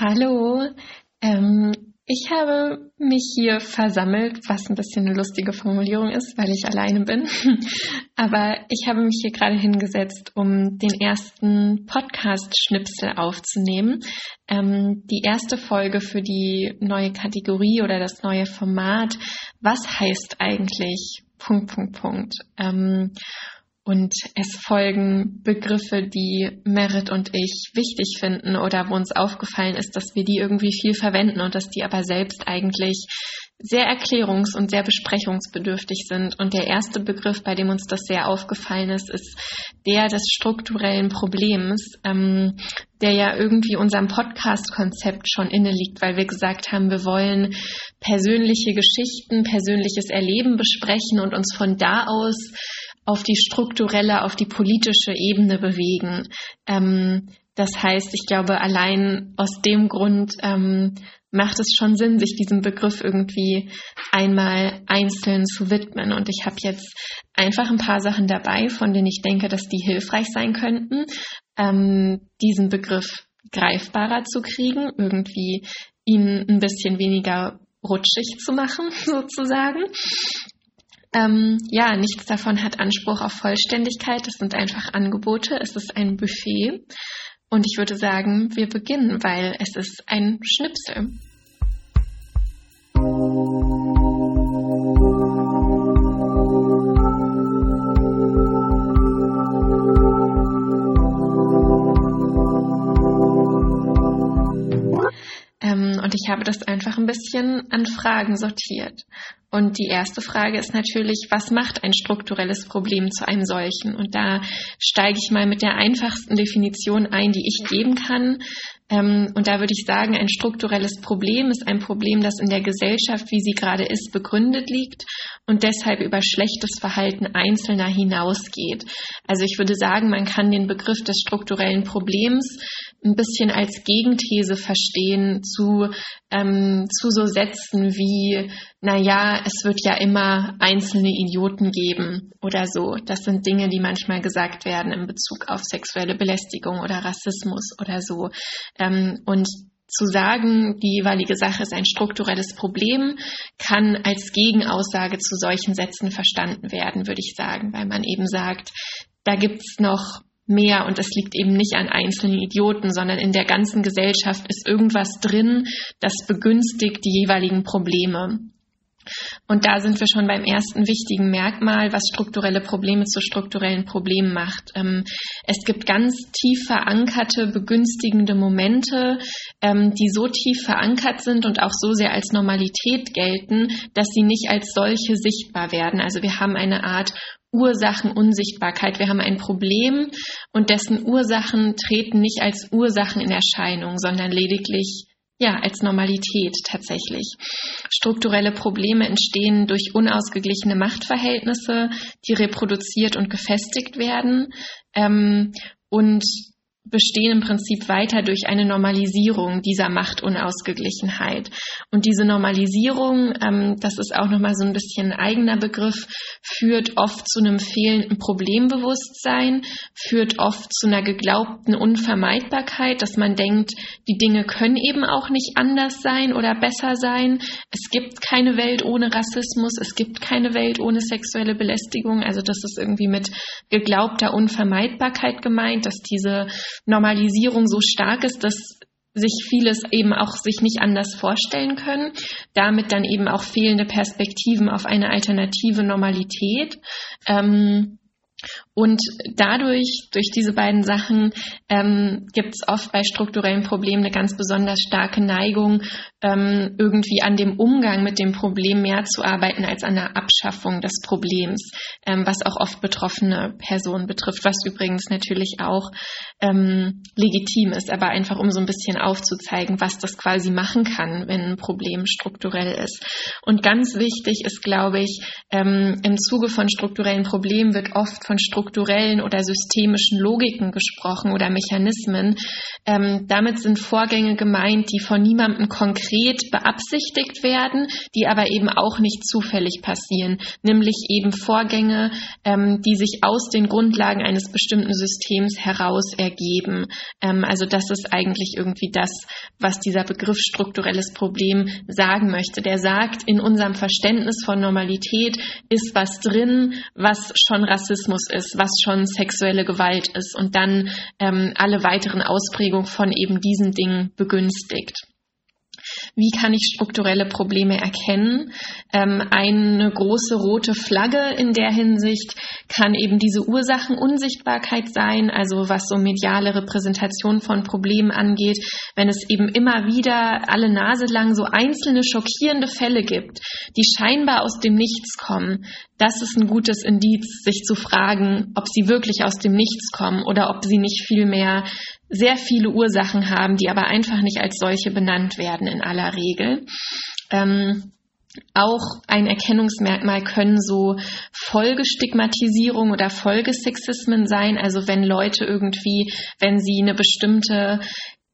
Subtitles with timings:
[0.00, 0.62] Hallo,
[1.20, 1.72] ähm,
[2.06, 7.04] ich habe mich hier versammelt, was ein bisschen eine lustige Formulierung ist, weil ich alleine
[7.04, 7.26] bin.
[8.14, 13.98] Aber ich habe mich hier gerade hingesetzt, um den ersten Podcast-Schnipsel aufzunehmen.
[14.46, 19.18] Ähm, die erste Folge für die neue Kategorie oder das neue Format.
[19.60, 22.34] Was heißt eigentlich Punkt, Punkt, Punkt?
[22.56, 23.14] Ähm,
[23.88, 29.96] und es folgen Begriffe, die Merit und ich wichtig finden oder wo uns aufgefallen ist,
[29.96, 33.06] dass wir die irgendwie viel verwenden und dass die aber selbst eigentlich
[33.60, 36.38] sehr erklärungs- und sehr besprechungsbedürftig sind.
[36.38, 39.36] Und der erste Begriff, bei dem uns das sehr aufgefallen ist, ist
[39.86, 42.56] der des strukturellen Problems, ähm,
[43.00, 47.54] der ja irgendwie unserem Podcast-Konzept schon inne liegt, weil wir gesagt haben, wir wollen
[48.00, 52.36] persönliche Geschichten, persönliches Erleben besprechen und uns von da aus
[53.08, 56.28] auf die strukturelle, auf die politische Ebene bewegen.
[56.66, 60.94] Ähm, das heißt, ich glaube, allein aus dem Grund ähm,
[61.30, 63.70] macht es schon Sinn, sich diesem Begriff irgendwie
[64.12, 66.12] einmal einzeln zu widmen.
[66.12, 66.94] Und ich habe jetzt
[67.32, 71.06] einfach ein paar Sachen dabei, von denen ich denke, dass die hilfreich sein könnten,
[71.56, 75.66] ähm, diesen Begriff greifbarer zu kriegen, irgendwie
[76.04, 79.84] ihn ein bisschen weniger rutschig zu machen, sozusagen.
[81.14, 84.26] Ähm, ja, nichts davon hat Anspruch auf Vollständigkeit.
[84.26, 85.58] Es sind einfach Angebote.
[85.60, 86.84] Es ist ein Buffet.
[87.50, 91.12] Und ich würde sagen, wir beginnen, weil es ist ein Schnipsel.
[105.60, 109.04] Ähm, und ich habe das einfach ein bisschen an Fragen sortiert.
[109.50, 113.94] Und die erste Frage ist natürlich, was macht ein strukturelles Problem zu einem solchen?
[113.94, 114.42] Und da
[114.78, 118.38] steige ich mal mit der einfachsten Definition ein, die ich geben kann.
[118.90, 122.62] Ähm, und da würde ich sagen, ein strukturelles Problem ist ein Problem, das in der
[122.62, 125.04] Gesellschaft, wie sie gerade ist, begründet liegt
[125.46, 128.84] und deshalb über schlechtes Verhalten Einzelner hinausgeht.
[129.26, 132.58] Also ich würde sagen, man kann den Begriff des strukturellen Problems
[133.04, 135.88] ein bisschen als Gegenthese verstehen zu,
[136.30, 138.50] ähm, zu so Sätzen wie,
[138.80, 142.96] na ja, es wird ja immer einzelne Idioten geben oder so.
[143.04, 148.00] Das sind Dinge, die manchmal gesagt werden in Bezug auf sexuelle Belästigung oder Rassismus oder
[148.00, 148.28] so.
[148.78, 149.48] Ähm, und
[149.88, 153.18] zu sagen, die jeweilige Sache ist ein strukturelles Problem,
[153.58, 158.70] kann als Gegenaussage zu solchen Sätzen verstanden werden, würde ich sagen, weil man eben sagt,
[159.24, 163.44] da gibt's noch mehr und es liegt eben nicht an einzelnen Idioten, sondern in der
[163.44, 165.66] ganzen Gesellschaft ist irgendwas drin,
[166.00, 168.40] das begünstigt die jeweiligen Probleme.
[169.46, 174.32] Und da sind wir schon beim ersten wichtigen Merkmal, was strukturelle Probleme zu strukturellen Problemen
[174.32, 174.72] macht.
[174.74, 175.04] Ähm,
[175.44, 179.18] es gibt ganz tief verankerte, begünstigende Momente,
[179.60, 184.22] ähm, die so tief verankert sind und auch so sehr als Normalität gelten, dass sie
[184.22, 186.00] nicht als solche sichtbar werden.
[186.00, 187.12] Also wir haben eine Art
[187.52, 188.98] Ursachenunsichtbarkeit.
[188.98, 190.10] Wir haben ein Problem
[190.52, 195.06] und dessen Ursachen treten nicht als Ursachen in Erscheinung, sondern lediglich
[195.38, 197.34] ja, als Normalität tatsächlich.
[197.90, 201.90] Strukturelle Probleme entstehen durch unausgeglichene Machtverhältnisse,
[202.28, 204.48] die reproduziert und gefestigt werden.
[204.94, 205.52] Ähm,
[205.88, 206.24] und
[206.90, 211.50] bestehen im Prinzip weiter durch eine Normalisierung dieser Machtunausgeglichenheit.
[211.90, 216.06] Und diese Normalisierung, ähm, das ist auch nochmal so ein bisschen ein eigener Begriff,
[216.42, 219.62] führt oft zu einem fehlenden Problembewusstsein,
[219.94, 223.72] führt oft zu einer geglaubten Unvermeidbarkeit, dass man denkt,
[224.08, 227.40] die Dinge können eben auch nicht anders sein oder besser sein.
[227.70, 232.22] Es gibt keine Welt ohne Rassismus, es gibt keine Welt ohne sexuelle Belästigung.
[232.22, 233.30] Also das ist irgendwie mit
[233.70, 236.46] geglaubter Unvermeidbarkeit gemeint, dass diese
[236.86, 238.78] Normalisierung so stark ist, dass
[239.14, 242.12] sich vieles eben auch sich nicht anders vorstellen können,
[242.54, 246.78] damit dann eben auch fehlende Perspektiven auf eine alternative Normalität.
[247.26, 247.97] Ähm,
[248.74, 249.00] und
[249.34, 251.32] dadurch, durch diese beiden Sachen,
[251.68, 255.82] ähm, gibt es oft bei strukturellen Problemen eine ganz besonders starke Neigung,
[256.22, 260.80] ähm, irgendwie an dem Umgang mit dem Problem mehr zu arbeiten als an der Abschaffung
[260.80, 261.72] des Problems,
[262.06, 265.90] ähm, was auch oft betroffene Personen betrifft, was übrigens natürlich auch
[266.40, 271.26] ähm, legitim ist, aber einfach um so ein bisschen aufzuzeigen, was das quasi machen kann,
[271.26, 273.04] wenn ein Problem strukturell ist.
[273.42, 278.38] Und ganz wichtig ist, glaube ich, ähm, im Zuge von strukturellen Problemen wird oft von
[278.38, 282.36] strukturellen oder systemischen Logiken gesprochen oder Mechanismen.
[282.84, 288.98] Ähm, damit sind Vorgänge gemeint, die von niemandem konkret beabsichtigt werden, die aber eben auch
[288.98, 292.12] nicht zufällig passieren, nämlich eben Vorgänge,
[292.44, 296.86] ähm, die sich aus den Grundlagen eines bestimmten Systems heraus ergeben.
[297.22, 299.10] Ähm, also das ist eigentlich irgendwie das,
[299.58, 302.60] was dieser Begriff strukturelles Problem sagen möchte.
[302.60, 305.38] Der sagt, in unserem Verständnis von Normalität
[305.70, 311.52] ist was drin, was schon Rassismus ist, was schon sexuelle Gewalt ist und dann ähm,
[311.56, 314.96] alle weiteren Ausprägungen von eben diesen Dingen begünstigt.
[316.14, 318.52] Wie kann ich strukturelle Probleme erkennen?
[318.92, 322.34] Ähm, eine große rote Flagge in der Hinsicht
[322.68, 328.58] kann eben diese Ursachenunsichtbarkeit sein, also was so mediale Repräsentation von Problemen angeht,
[328.96, 333.40] wenn es eben immer wieder alle Nase lang so einzelne schockierende Fälle gibt,
[333.76, 335.64] die scheinbar aus dem Nichts kommen.
[335.98, 340.22] Das ist ein gutes Indiz, sich zu fragen, ob sie wirklich aus dem Nichts kommen
[340.22, 341.64] oder ob sie nicht vielmehr
[342.08, 346.66] sehr viele Ursachen haben, die aber einfach nicht als solche benannt werden in aller Regel.
[347.30, 347.92] Ähm,
[348.54, 350.96] auch ein Erkennungsmerkmal können so
[351.32, 354.58] Folgestigmatisierung oder Folgesexismen sein.
[354.58, 357.80] Also wenn Leute irgendwie, wenn sie eine bestimmte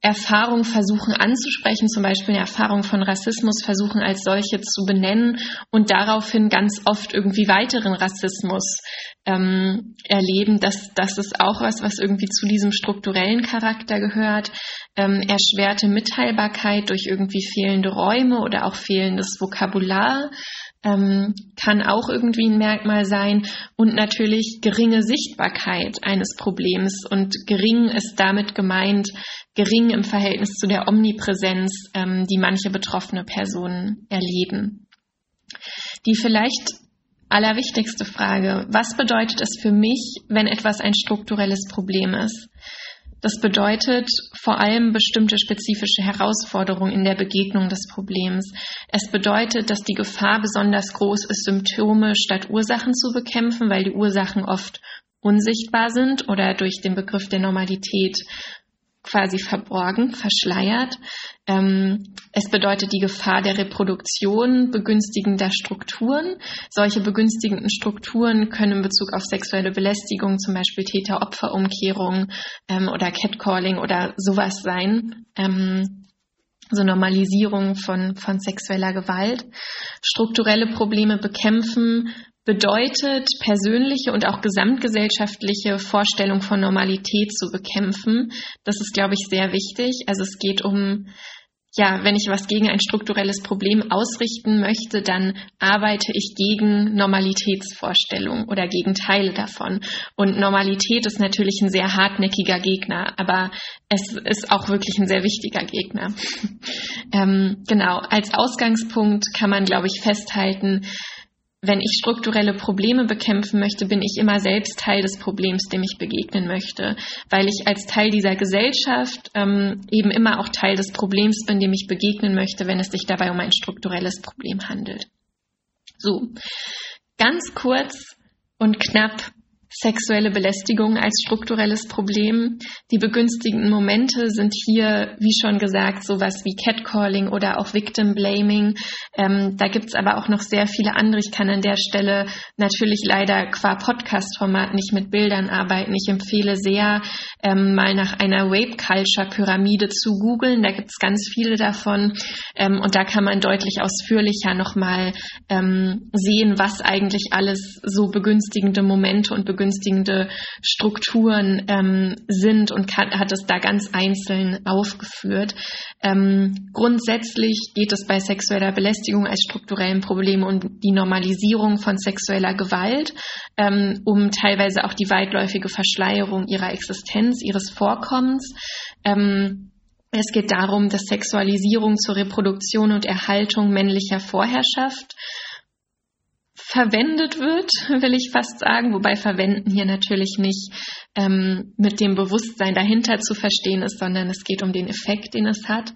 [0.04, 5.38] Erfahrung versuchen anzusprechen, zum Beispiel eine Erfahrung von Rassismus versuchen als solche zu benennen
[5.70, 8.82] und daraufhin ganz oft irgendwie weiteren Rassismus
[9.24, 10.60] ähm, erleben.
[10.60, 14.52] Das, das ist auch was, was irgendwie zu diesem strukturellen Charakter gehört.
[14.94, 20.30] Ähm, erschwerte Mitteilbarkeit durch irgendwie fehlende Räume oder auch fehlendes Vokabular
[20.84, 23.46] ähm, kann auch irgendwie ein Merkmal sein
[23.76, 29.08] und natürlich geringe Sichtbarkeit eines Problems und gering ist damit gemeint
[29.54, 34.86] gering im Verhältnis zu der Omnipräsenz, ähm, die manche betroffene Personen erleben.
[36.06, 36.75] Die vielleicht
[37.28, 42.48] allerwichtigste Frage, was bedeutet es für mich, wenn etwas ein strukturelles Problem ist?
[43.24, 44.06] Das bedeutet
[44.38, 48.52] vor allem bestimmte spezifische Herausforderungen in der Begegnung des Problems.
[48.92, 53.92] Es bedeutet, dass die Gefahr besonders groß ist, Symptome statt Ursachen zu bekämpfen, weil die
[53.92, 54.82] Ursachen oft
[55.22, 58.18] unsichtbar sind oder durch den Begriff der Normalität
[59.04, 60.98] quasi verborgen, verschleiert.
[61.46, 66.36] Ähm, es bedeutet die Gefahr der Reproduktion begünstigender Strukturen.
[66.70, 72.28] Solche begünstigenden Strukturen können in Bezug auf sexuelle Belästigung, zum Beispiel Täter-Opfer-Umkehrung
[72.68, 75.26] ähm, oder Catcalling oder sowas sein.
[75.36, 76.04] Ähm,
[76.70, 79.44] so Normalisierung von, von sexueller Gewalt.
[80.02, 82.14] Strukturelle Probleme bekämpfen
[82.44, 88.32] bedeutet, persönliche und auch gesamtgesellschaftliche Vorstellung von Normalität zu bekämpfen.
[88.64, 90.05] Das ist, glaube ich, sehr wichtig.
[90.06, 91.06] Also es geht um,
[91.76, 98.44] ja, wenn ich was gegen ein strukturelles Problem ausrichten möchte, dann arbeite ich gegen Normalitätsvorstellungen
[98.49, 99.81] oder gegen Teile davon.
[100.14, 103.50] Und Normalität ist natürlich ein sehr hartnäckiger Gegner, aber
[103.88, 106.14] es ist auch wirklich ein sehr wichtiger Gegner.
[107.12, 110.82] ähm, genau, als Ausgangspunkt kann man, glaube ich, festhalten,
[111.66, 115.99] wenn ich strukturelle Probleme bekämpfen möchte, bin ich immer selbst Teil des Problems, dem ich
[115.99, 116.96] begegnen möchte,
[117.31, 121.72] weil ich als Teil dieser Gesellschaft ähm, eben immer auch Teil des Problems bin, dem
[121.72, 125.06] ich begegnen möchte, wenn es sich dabei um ein strukturelles Problem handelt.
[125.99, 126.28] So,
[127.19, 128.17] ganz kurz
[128.58, 129.32] und knapp
[129.74, 132.58] sexuelle Belästigung als strukturelles Problem.
[132.92, 138.74] Die begünstigenden Momente sind hier, wie schon gesagt, sowas wie Catcalling oder auch Victim Blaming.
[139.16, 141.20] Ähm, da gibt's aber auch noch sehr viele andere.
[141.20, 142.26] Ich kann an der Stelle
[142.56, 145.94] natürlich leider qua Podcast-Format nicht mit Bildern arbeiten.
[145.94, 147.02] Ich empfehle sehr,
[147.42, 150.62] ähm, mal nach einer Rape Culture Pyramide zu googeln.
[150.62, 152.12] Da gibt's ganz viele davon.
[152.54, 155.12] Ähm, und da kann man deutlich ausführlicher nochmal
[155.48, 160.28] ähm, sehen, was eigentlich alles so begünstigende Momente und begünstigende begünstigende
[160.62, 165.54] Strukturen ähm, sind und kann, hat es da ganz einzeln aufgeführt.
[166.02, 172.54] Ähm, grundsätzlich geht es bei sexueller Belästigung als strukturellen Problem um die Normalisierung von sexueller
[172.54, 173.14] Gewalt,
[173.56, 178.54] ähm, um teilweise auch die weitläufige Verschleierung ihrer Existenz, ihres Vorkommens.
[179.04, 179.70] Ähm,
[180.10, 185.16] es geht darum, dass Sexualisierung zur Reproduktion und Erhaltung männlicher Vorherrschaft
[186.66, 187.70] verwendet wird,
[188.02, 190.72] will ich fast sagen, wobei verwenden hier natürlich nicht
[191.14, 195.46] ähm, mit dem Bewusstsein dahinter zu verstehen ist, sondern es geht um den Effekt, den
[195.46, 195.92] es hat.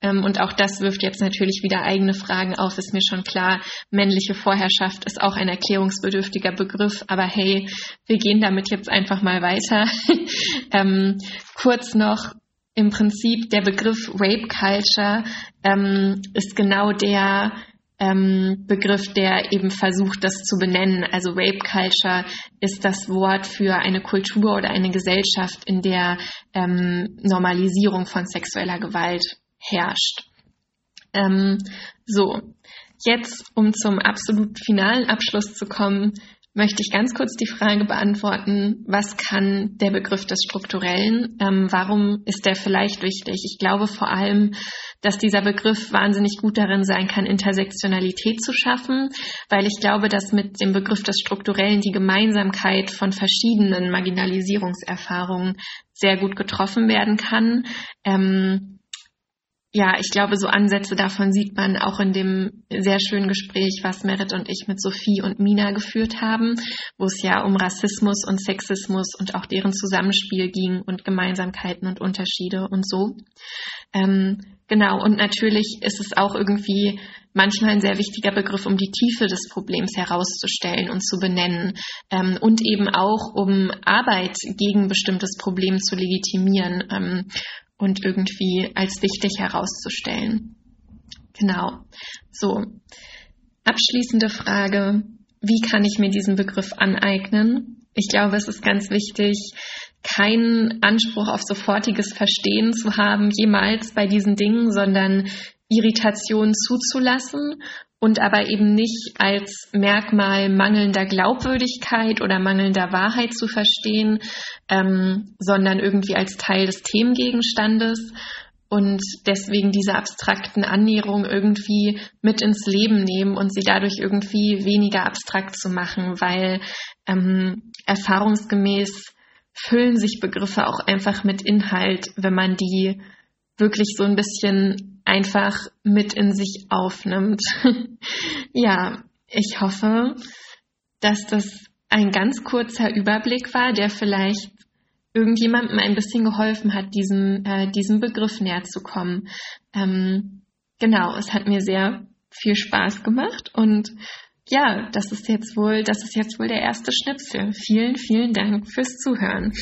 [0.00, 3.60] Ähm, und auch das wirft jetzt natürlich wieder eigene Fragen auf, ist mir schon klar.
[3.90, 7.68] Männliche Vorherrschaft ist auch ein erklärungsbedürftiger Begriff, aber hey,
[8.06, 9.90] wir gehen damit jetzt einfach mal weiter.
[10.72, 11.18] ähm,
[11.54, 12.32] kurz noch,
[12.74, 15.24] im Prinzip der Begriff Rape Culture
[15.62, 17.52] ähm, ist genau der,
[18.02, 21.04] ähm, Begriff, der eben versucht, das zu benennen.
[21.04, 22.24] Also Rape Culture
[22.58, 26.18] ist das Wort für eine Kultur oder eine Gesellschaft, in der
[26.52, 29.22] ähm, Normalisierung von sexueller Gewalt
[29.60, 30.24] herrscht.
[31.12, 31.58] Ähm,
[32.04, 32.40] so,
[33.04, 36.12] jetzt, um zum absolut finalen Abschluss zu kommen,
[36.54, 41.38] möchte ich ganz kurz die Frage beantworten, was kann der Begriff des Strukturellen?
[41.40, 43.42] Ähm, warum ist der vielleicht wichtig?
[43.44, 44.52] Ich glaube vor allem,
[45.00, 49.08] dass dieser Begriff wahnsinnig gut darin sein kann, Intersektionalität zu schaffen,
[49.48, 55.56] weil ich glaube, dass mit dem Begriff des Strukturellen die Gemeinsamkeit von verschiedenen Marginalisierungserfahrungen
[55.94, 57.64] sehr gut getroffen werden kann.
[58.04, 58.78] Ähm,
[59.74, 64.04] ja, ich glaube, so Ansätze davon sieht man auch in dem sehr schönen Gespräch, was
[64.04, 66.56] Merit und ich mit Sophie und Mina geführt haben,
[66.98, 72.02] wo es ja um Rassismus und Sexismus und auch deren Zusammenspiel ging und Gemeinsamkeiten und
[72.02, 73.16] Unterschiede und so.
[73.94, 77.00] Ähm, genau, und natürlich ist es auch irgendwie
[77.32, 81.78] manchmal ein sehr wichtiger Begriff, um die Tiefe des Problems herauszustellen und zu benennen
[82.10, 86.84] ähm, und eben auch, um Arbeit gegen bestimmtes Problem zu legitimieren.
[86.90, 87.28] Ähm,
[87.82, 90.54] und irgendwie als wichtig herauszustellen.
[91.36, 91.80] Genau.
[92.30, 92.62] So.
[93.64, 95.02] Abschließende Frage.
[95.40, 97.84] Wie kann ich mir diesen Begriff aneignen?
[97.94, 99.34] Ich glaube, es ist ganz wichtig,
[100.04, 105.28] keinen Anspruch auf sofortiges Verstehen zu haben, jemals bei diesen Dingen, sondern
[105.76, 107.62] Irritation zuzulassen
[108.02, 114.18] und aber eben nicht als Merkmal mangelnder Glaubwürdigkeit oder mangelnder Wahrheit zu verstehen,
[114.68, 118.12] ähm, sondern irgendwie als Teil des Themengegenstandes
[118.68, 125.04] und deswegen diese abstrakten Annäherungen irgendwie mit ins Leben nehmen und sie dadurch irgendwie weniger
[125.04, 126.60] abstrakt zu machen, weil
[127.06, 129.14] ähm, erfahrungsgemäß
[129.52, 133.00] füllen sich Begriffe auch einfach mit Inhalt, wenn man die
[133.58, 137.42] wirklich so ein bisschen einfach mit in sich aufnimmt.
[138.52, 140.14] ja, ich hoffe,
[141.00, 144.50] dass das ein ganz kurzer Überblick war, der vielleicht
[145.14, 149.28] irgendjemandem ein bisschen geholfen hat, diesem, äh, diesem Begriff näher zu kommen.
[149.74, 150.42] Ähm,
[150.78, 153.90] genau, es hat mir sehr viel Spaß gemacht und
[154.48, 157.52] ja, das ist jetzt wohl, das ist jetzt wohl der erste Schnipsel.
[157.52, 159.52] Vielen, vielen Dank fürs Zuhören.